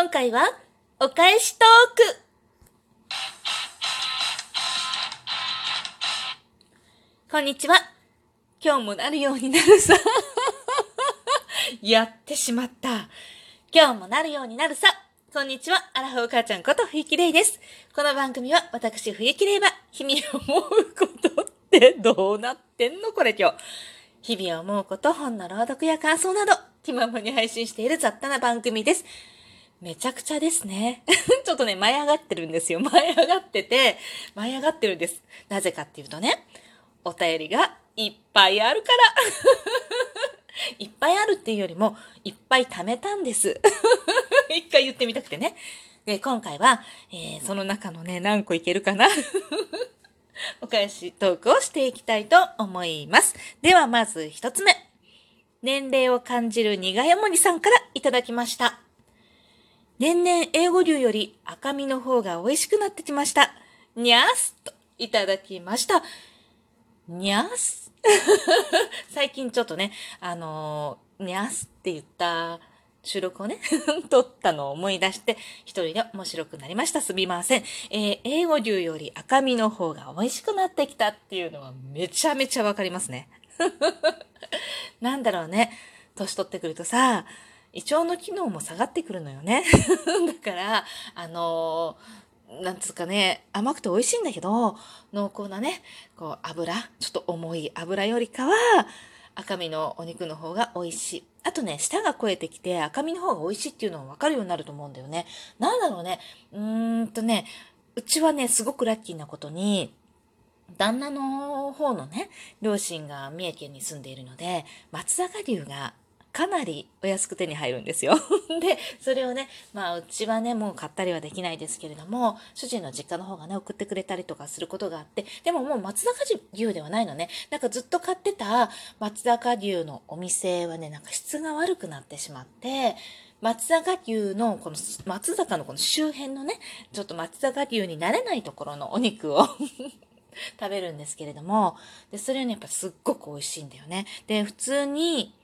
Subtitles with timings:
[0.00, 0.44] 今回は、
[1.00, 2.18] お返しトーク
[7.28, 7.74] こんにちは。
[8.62, 9.96] 今日もなるようになるさ。
[11.82, 13.08] やってしまった。
[13.72, 14.86] 今日もなるようになるさ。
[15.34, 15.90] こんにちは。
[15.94, 17.58] アラフォー母ちゃんこと冬木玲です。
[17.92, 23.10] この番組は私冬木玲は日々思うことってどうなってんの？
[23.10, 24.36] これ今日。
[24.36, 26.52] 日々思うこと、本の朗読や感想など、
[26.84, 29.04] 気ままに配信している雑多な番組です。
[29.80, 31.02] めちゃくちゃですね。
[31.44, 32.80] ちょっとね、舞い上がってるんですよ。
[32.80, 33.96] 舞い上がってて、
[34.34, 35.22] 舞い上がってるんです。
[35.48, 36.44] なぜかっていうとね、
[37.04, 39.14] お便りがいっぱいあるから。
[40.78, 43.60] いっぱいあるっていうよりも、いっぱい貯めたんです。
[44.50, 45.54] 一回言ってみたくてね。
[46.04, 49.08] で、今回は、えー、その中のね、何個いけるかな
[50.60, 53.36] お返しトークをしていきたいと思います。
[53.62, 54.74] では、まず一つ目。
[55.62, 58.80] 年齢を感じる苦やもにさんからいただきました。
[59.98, 63.50] 年々英語流より赤身の方が美味しくなってきました。
[63.96, 66.04] にゃーすといただきました。
[67.08, 67.92] にゃーす
[69.10, 69.90] 最近ちょっとね、
[70.20, 72.60] あのー、にゃーすって言った
[73.02, 73.58] 収録をね
[74.08, 77.00] 撮ったのを思い出して、一人で面白くなりました。
[77.00, 77.64] すみません。
[77.90, 83.28] えー、英語流より赤身の方が美味しくなってきたっていうのはめちゃめちゃわかりますね。
[85.00, 85.72] なんだろうね。
[86.14, 87.26] 年取ってくるとさ、
[87.78, 89.62] 胃腸の機能も下がってくるのよね。
[90.26, 90.84] だから、
[91.14, 94.76] あのー、なんつうかね、甘くて美味しいんだけど、
[95.12, 95.82] 濃厚なね、
[96.16, 98.54] こう油、ちょっと重い油よりかは、
[99.36, 101.24] 赤身のお肉の方が美味しい。
[101.44, 105.26] あとね、舌が肥えてきて赤身の方が美味しいっていうのがわかるようになると思うんだよね。
[105.60, 106.18] なんだろうね。
[106.52, 107.46] うーんとね、
[107.94, 109.94] うちはね、すごくラッキーなことに、
[110.76, 112.28] 旦那の方のね、
[112.60, 115.94] 両親が三重県に住んでいるので、松坂牛が
[116.38, 118.14] かなりお安く手に入るんですよ。
[118.62, 126.12] で、それをね、まあ、うちはね、もう買ったりはできないですけれども、主人の実家の方がね、送ってくれたりとかすることがあって、でももう松坂
[126.52, 127.28] 牛ではないのね。
[127.50, 128.70] なんかずっと買ってた
[129.00, 132.94] 松坂牛のお店はね、なんか質が悪くなってしまって、
[133.40, 134.76] 松坂牛の、この
[135.06, 136.60] 松坂のこの周辺のね、
[136.92, 139.44] ちょっと松坂牛になれないところのお肉を
[140.60, 141.76] 食べるんですけれども、
[142.12, 144.06] で、それはね、やっぱすっごく美味しいんだよね。
[144.28, 145.34] で、普通に、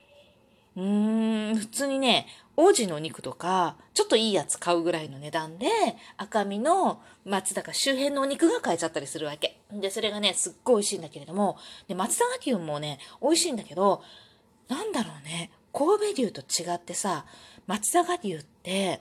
[0.77, 2.27] うーん、普通にね、
[2.57, 5.69] 王子のお肉とか、ちょっといいやつ買うぐらいの値段で、
[6.17, 9.61] 赤身の松坂周辺のお肉が買えちゃったりするわけ。
[9.73, 11.59] で、それがね、すっごい美味しいんだけれども、
[11.89, 14.03] で、松坂牛もね、美味しいんだけど、
[14.69, 17.25] なんだろうね、神戸牛と違ってさ、
[17.67, 19.01] 松坂牛って、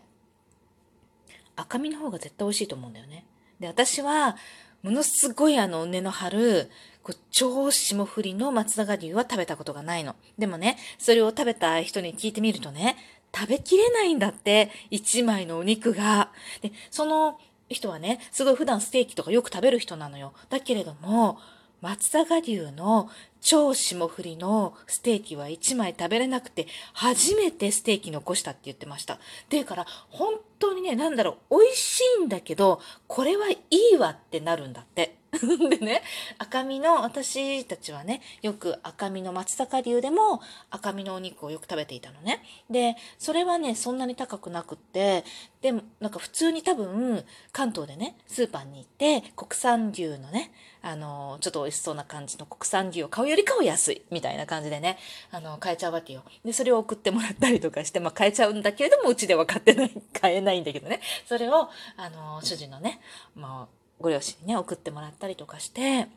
[1.55, 3.25] 赤身の方が絶対美味しいと思うんだよね。
[3.59, 4.35] で、私は、
[4.81, 6.71] ものすごいあの、根の張る、
[7.03, 10.15] こう超霜降りの松坂牛は食べたことがないの。
[10.37, 12.95] でもね、それを食べた人に聞いてみるとね、
[13.35, 16.31] 食べきれないんだって、一枚のお肉が。
[16.61, 20.33] で、その人はね、すごい普段ステーキとかよく食べる人なのよ。
[20.49, 21.39] だけれども、
[21.81, 23.09] 松坂牛の
[23.41, 29.19] 超霜降りのステーキは1枚食べれなくて、初めてステーキ残したって言ってました。
[29.49, 33.59] ていうから、本当にね、なんだろう、美味しいんだけど、これはい
[33.95, 35.17] いわってなるんだって。
[35.69, 36.03] でね、
[36.37, 42.43] 赤身の、私たちはね、よく赤身の松坂牛でも赤身のお肉をよく食べていたのね。
[42.69, 45.23] で、それはね、そんなに高くなくって、
[45.61, 50.51] でも、なんか普通に多分、関東でね、スーパーに行って、国産牛のね、
[50.81, 54.99] あの、ちょっと美味しそうな感じの国産牛を買うよりかは安い、みたいな感じでね、
[55.31, 56.23] あの、買えちゃうわけよ。
[56.45, 59.91] で、それを送ってもらったりとかして、まあ、買えちゃうんだけれども、うちでは買ってない、
[60.21, 60.99] 買えないんだけどね。
[61.25, 62.99] それを、あの、主人のね、
[63.33, 66.09] まあ、ご両親にね、送ってもらったりとかして、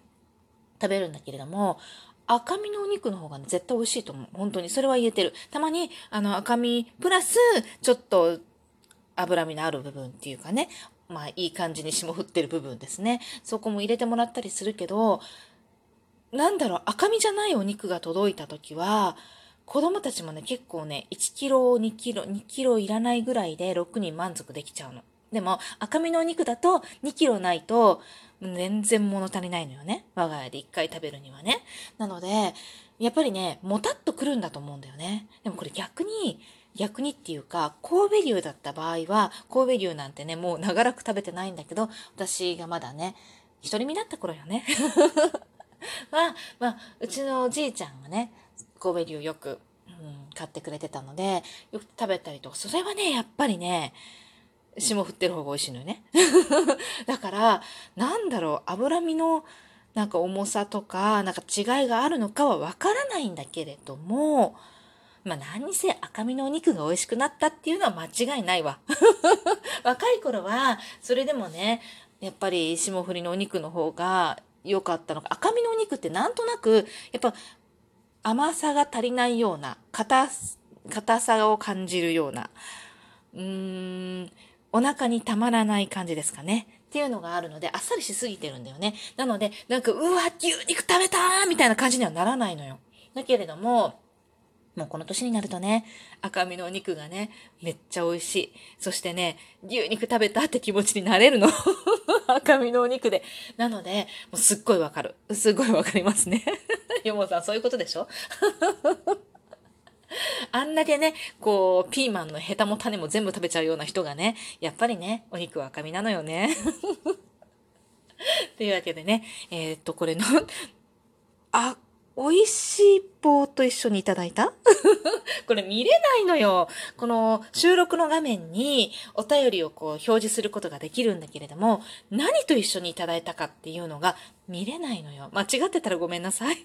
[0.83, 1.79] 食べるんだけれども、
[2.27, 4.27] 赤身のお肉の方がね、絶対美味しいと思う。
[4.35, 4.69] 本当に。
[4.69, 5.33] それは言えてる。
[5.53, 7.39] たまに、あの、赤身プラス、
[7.81, 8.41] ちょっと、
[9.15, 10.69] 脂身のある部分っていうかね、
[11.09, 13.21] まあ、いい感じに霜降ってる部分ですね。
[13.45, 15.21] そこも入れてもらったりするけど、
[16.33, 19.17] なんだろう、赤身じゃないお肉が届いた時は、
[19.65, 25.03] 子供たちもね、結構ね、1キロ、2キロ、2キロいらないぐらいで6人満足できちゃうの。
[25.33, 28.03] でも、赤身のお肉だと2キロないと、
[28.41, 30.05] 全然物足りないのよね。
[30.15, 31.63] 我が家で1回食べるにはね。
[31.99, 32.55] なので、
[32.99, 35.27] やっぱりね、もたっとくるんだと思うんだよね。
[35.43, 36.41] でもこれ逆に、
[36.75, 43.17] 逆にっていうか、神戸牛だった場合は、神戸牛なんてね、もう長らく食べてないんだけど、私がまだね、
[43.65, 44.65] 独り身だった頃よね。
[46.11, 48.31] は、まあ、うちのおじいちゃんがね、
[48.79, 49.59] 神戸牛よく、
[49.89, 53.95] うん、買ってくれてたので、よく食べたりとか、それはね、やっぱりね、
[54.79, 56.03] 霜降ってる方が美味しいのよね。
[57.07, 57.63] だから、
[57.97, 59.45] なんだろう、脂身の
[59.95, 64.57] なんか重さとか、なんか違いがあるのかはわからないんだけれども、
[65.25, 68.79] まあ何せ赤身のお肉が美味しくなったっていうのは間違いないわ。
[69.83, 71.81] 若い頃は、それでもね、
[72.21, 75.29] やっぱり霜降りのお肉の方が良かったのか。
[75.31, 77.35] 赤身のお肉ってなんとなく、やっぱ
[78.23, 80.29] 甘さが足りないような、硬
[81.21, 82.51] さを感じるような、
[83.35, 84.33] うーん、
[84.77, 86.67] お腹にたまらない感じですかね。
[86.89, 88.95] っていうのがあるので、あっさりしすぎてるんだよね。
[89.17, 92.79] なので、なんか、うわ、牛肉食べたーみたいな感じにはならないのよ。
[93.15, 93.99] だけれども、
[94.77, 95.87] もうこの年になるとね、
[96.21, 97.31] 赤身のお肉がね、
[97.63, 98.53] めっちゃ美味しい。
[98.79, 101.49] そしてね、牛肉食べたって気持ちになれるの。
[102.29, 103.23] 赤身のお肉で。
[103.57, 105.15] なので、もうすっごいわかる。
[105.33, 106.45] すっごいわかりますね。
[107.05, 108.07] よもさん、そういうことでしょ？
[110.53, 116.55] あんだけね、こう、ピーマンのヘタも種も全部食べちゃうような人がね、やっぱりね、お肉は赤身なのよね。
[118.57, 120.25] というわけでね、えー、っと、これの、
[121.53, 121.77] あ、
[122.17, 124.55] 美味しい棒と一緒にいただいた？
[125.47, 126.67] これ見れないのよ。
[126.97, 134.17] この収録の画面にお便りをこう表示することができるんだけれども、何と一緒にいただいたかっていうのが
[134.49, 135.29] 見れないのよ。
[135.33, 136.57] 間違ってたらごめんなさい。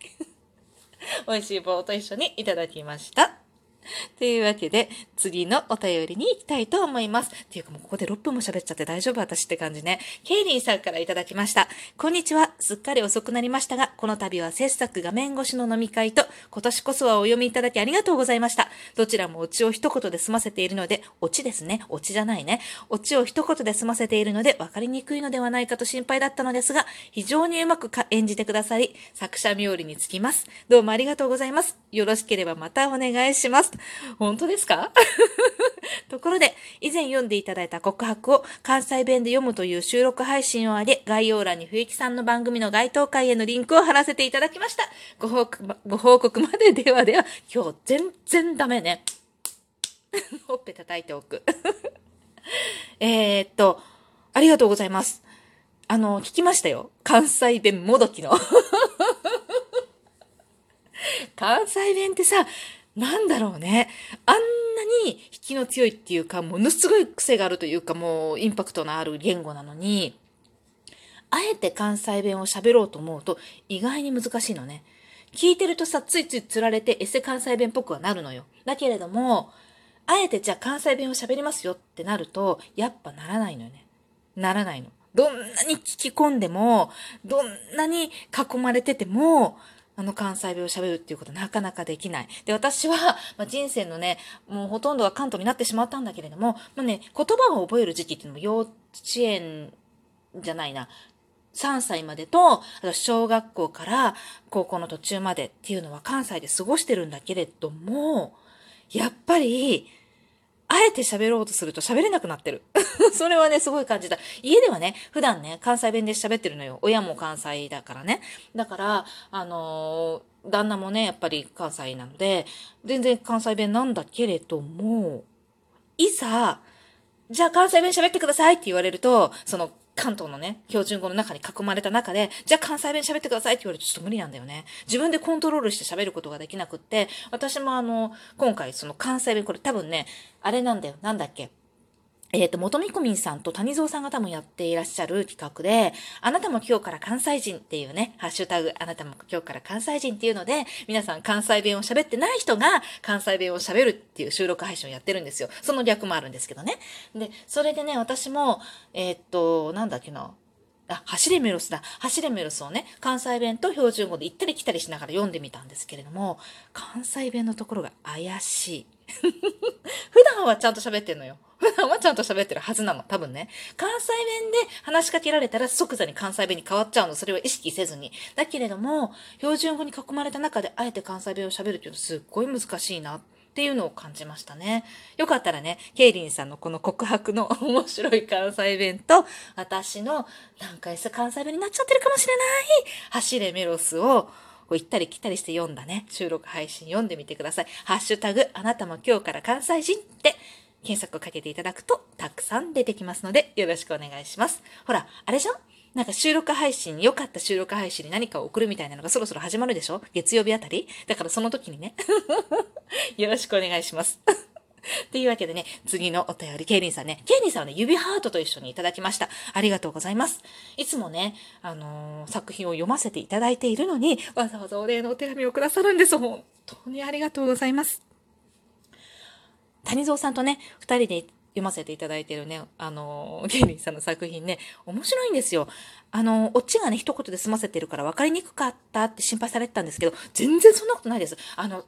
[1.27, 3.40] 美味しい棒と一緒にいただきました。
[4.17, 7.31] というわけで、次のお便りに行きたいと思います。
[7.31, 9.99] っていうかもうここで6分も喋っちゃって大丈夫私って感じね。
[10.23, 11.67] ケイリンさんからいただきました。
[11.97, 12.53] こんにちは。
[12.59, 18.69] すっかり遅くなりましたが、この度は切削画面越しの飲み会と、今年こそはお読みいただきありがとうございました。
[18.95, 21.81] どちらもオチを一言で済ませているので、オチですね。
[21.89, 22.61] オチじゃないね。
[22.89, 30.45] オチを一言で済ませているので、分かりにくいのではないかと心配だったのですが、非常にうまく演じてくださり、作者冥利につきます。
[30.69, 31.77] どうもありがとうございます。
[31.91, 33.70] よろしければまたお願いします。。
[34.19, 34.91] 本当ですか？
[36.09, 44.83] ところで、以前読んでいただいた告白を関西弁で読むという収録配信を上げ、概要欄に冬木さんの番組の該当会へのリンクを貼らせていただきました。
[45.19, 49.03] ご報告、ご報告までではでは、今日全然ダメね。
[50.47, 51.43] ほっぺ叩いておく。
[52.99, 53.81] えっと、
[54.33, 55.23] ありがとうございます。
[55.87, 56.91] あの、聞きましたよ。
[57.03, 58.31] 関西弁もどきの。
[61.35, 62.45] 関西弁ってさ、
[62.95, 63.89] なんだろうね。
[64.25, 64.41] あんな
[65.05, 70.17] に引きの強いっていうか、ものすごい癖があるというか、もうインパクトのある言語なのに、
[71.29, 73.37] あえて関西弁を喋ろうと思うと
[73.69, 74.83] 意外に難しいのね。
[75.33, 78.43] 聞いてるとさ、ついつい釣られてエセ関西弁っぽくはなるのよ。
[78.65, 79.51] だけれども、
[80.05, 83.85] あえてじゃあ関西弁を喋りますよってなると、やっぱならないのよね。
[84.35, 84.89] ならないの。
[85.15, 86.91] どんなに聞き込んでも、
[87.23, 87.47] どん
[87.77, 89.57] なに囲まれてても、
[90.01, 92.27] あの関西弁を喋るっていうことなかなかできない。
[92.45, 92.95] で、私は、
[93.37, 94.17] まあ、人生のね、
[94.49, 98.71] もうほとんどが関東になってしまったんだけれども、まあね、言葉を覚える時期っていうのも幼稚
[99.17, 99.71] 園
[100.35, 100.89] じゃないな、
[101.53, 104.15] 3歳までと、あと小学校から
[104.49, 108.33] 高校の途中までっていうのは関西で過ごしてるんだけれども、
[108.89, 109.87] やっぱり、
[110.73, 112.61] あえて喋ろうとすると喋れなくなってる。
[113.13, 114.17] それはね、すごい感じた。
[114.41, 116.79] 家ではね、普段ね、関西弁で喋ってるのよ。
[116.81, 118.21] 親も関西だからね。
[118.55, 122.45] だから、あのー、旦那もね、やっぱり関西なので、
[122.85, 125.25] 全然関西弁なんだけれども、
[125.97, 126.61] いざ、
[127.29, 129.71] じゃあ関西弁喋ってくださいって言われると、その
[130.01, 134.65] 関東のね、標準語の中に囲まれた中で、じゃあ関西弁喋ってくださいって言われるとちょっと無理なんだよね。
[134.87, 140.07] 自分でコントロールして喋ることができなくって、私もあの、今回その関西弁、これ多分ね、
[140.41, 140.95] あれなんだよ。
[141.03, 141.51] なんだっけ？
[142.33, 155.49] えっ、ー、と、元みこみんさんと谷蔵さんが多分やっていらっしゃる企画で、あなたも今日から関西人っていうね、ハッシュタグ、あなたも今日から関西人っていうので、皆さん関西弁を喋ってない人が関西弁を喋るっていう収録配信をやってるんですよ。
[155.61, 156.77] その略もあるんですけどね。
[157.13, 158.61] で、それでね、私も、
[158.93, 160.31] えっ、ー、と、なんだっけな、
[160.87, 161.81] あ、走れメロスだ。
[161.99, 166.37] 走れメロスをね、関西弁と標準語で行ったり来たりしながら読んでみたんですけれども、
[166.73, 168.85] 関西弁のところが怪しい。
[170.11, 171.37] 普段はちゃんと喋ってんのよ。
[171.61, 173.03] 普段はちゃんと喋ってるはずなの。
[173.07, 173.47] 多分ね。
[173.77, 174.07] 関西
[174.41, 177.15] 弁で話しかけられたら即座に関西弁に変わっちゃうの。
[177.15, 178.11] それは意識せずに。
[178.35, 183.21] だけれども、標準語に囲まれた中であえて関西弁を喋るっていうのすっごい難しいなっ
[183.53, 184.85] ていうのを感じましたね。
[185.17, 189.25] よかったらね、ケイリンさんのこの告白の面白い関西弁と、
[189.55, 190.25] 私の
[190.59, 192.45] なんか関西弁になっちゃってるかもしれない
[193.11, 194.23] 走れメロスを
[194.67, 197.65] こう行ったり来たりして読んだね、収録配信読んでみてください。
[197.83, 200.35] ハッシュタグ、あなたも今日から関西人って
[200.83, 204.61] 検索をかけていただくとたくさん出てきますのでよろしくお願いします。
[204.85, 205.55] ほら、あれじゃん？
[205.93, 210.01] なんか収録配信、良かった収録配信に何かを送るみたいなのがそろそろ始まるでしょ？
[210.13, 210.87] 月曜日あたり？
[211.07, 211.93] だからその時にね
[213.17, 214.19] よろしくお願いします
[215.11, 219.29] というわけでね、次のお便り、ケイリンさんね、ケイリンさんはね、指ハートと一緒にいただきました。
[219.53, 220.39] ありがとうございます。
[220.77, 226.17] いつもね、あのー、作品を読ませていただいているのに、わざわざお礼のお手紙をくださるんです。
[226.17, 228.01] 本当にありがとうございます。
[229.83, 235.67] 谷蔵さんとね、二人で読ませていただいてるね、あの、ゲイリーさんの作品ね、面白いんですよ。
[236.11, 241.37] あの、オチがね、一言で済ませてるから分かりにくかったって心配されてたんですけど、全然そんなことないです。
[241.55, 241.85] あの、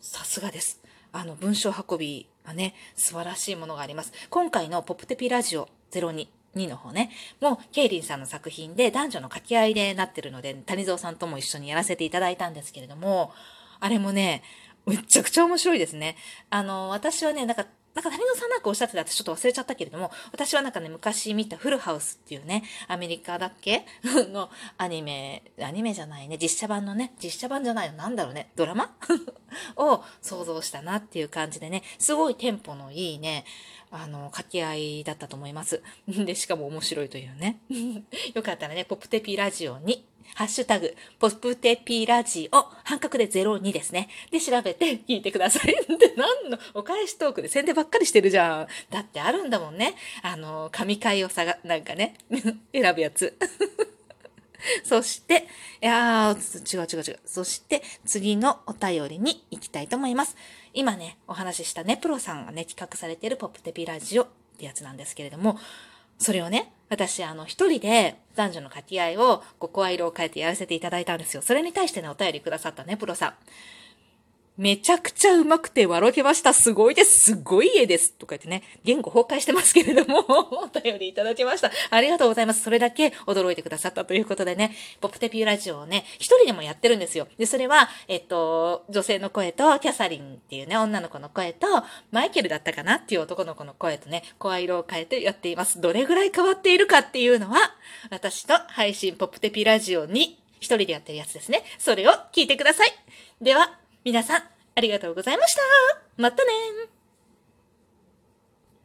[0.00, 0.80] さすがです。
[1.12, 4.12] あの、文章運びはね、素晴らしいものがあります。
[4.30, 6.28] 今回のポップテピラジオ02。
[6.56, 7.10] 2の方ね、
[7.40, 13.32] もう、ケイリンさんの作品で男女の掛け合いでなってるので、谷蔵さんとも一緒にやらせていただいたんですけれども、
[13.80, 14.42] あれもね、
[14.86, 16.16] めちゃくちゃ面白いですね。
[16.50, 23.86] あの、私はね、なんか、なんか谷野さんなんかおっしゃってたってちょっと忘れちゃったけれども、私はなんかね、昔見たフルハウスっていうね、アメリカだっけ？
[24.32, 28.92] のアニメ、アニメじゃないね、実写版のね、実写版じゃないの、なんだろうね、ドラマ？
[29.76, 33.44] を想像したなっていう感じでね、すごいテンポのいいね、
[33.96, 35.80] あの、掛け合いだったと思います。
[36.08, 37.60] で、しかも面白いというね。
[38.34, 44.08] よかったらね、ポップテピラジオにハッシュタグ、ポップテピラジオ、半角で02ですね。
[44.32, 45.72] で、調べて聞いてください。
[45.96, 48.68] で、何の、お返しトークで宣伝ばっかりしてるじゃん。
[48.90, 49.94] だってあるんだもんね。
[50.22, 52.16] あの、神回をさが、なんかね、
[52.72, 53.38] 選ぶやつ。
[54.84, 55.46] そして、
[55.82, 57.20] いやー、違う違う違う。
[57.26, 60.36] そして、次のお便りに行きたいと思います。
[60.72, 65.58] 今ね、お話ししたね、プロさんがね、企画されてるポップテピラジオってやつなんですけれども、
[66.18, 71.42] それをね、私、あの、一人で男女の掛け合いを、こう、声色を変えてやらせていただいたんですよ。
[71.42, 73.34] それに対してね、お便りくださったね、プロさん。
[74.56, 76.52] めちゃくちゃうまくて笑けました。
[76.52, 77.32] すごいです。
[77.32, 78.12] すごい絵です。
[78.12, 80.20] とか言ってね、言語崩壊してますけれども、
[80.62, 81.72] お便りいただきました。
[81.90, 82.62] ありがとうございます。
[82.62, 87.26] それだけ驚いてくださったということでね、ポップテピューラジオをね、一人でもやってるんですよ。
[87.36, 91.66] で、それは、えっと、女性の声と、キャサリンっていうね、女の子の声と、
[92.12, 95.80] マイケルだったかなっていう男の子の声とね、声色を変えてやっています。
[95.80, 97.74] どれぐらい変わっているかっていうのは、
[98.10, 101.64] 私と配信ポップテピューラジオに一人でやってるやつですね。
[101.76, 102.92] それを聞いてください。
[103.40, 104.42] では、皆さん、
[104.74, 105.62] ありがとうございました。
[106.18, 106.50] またね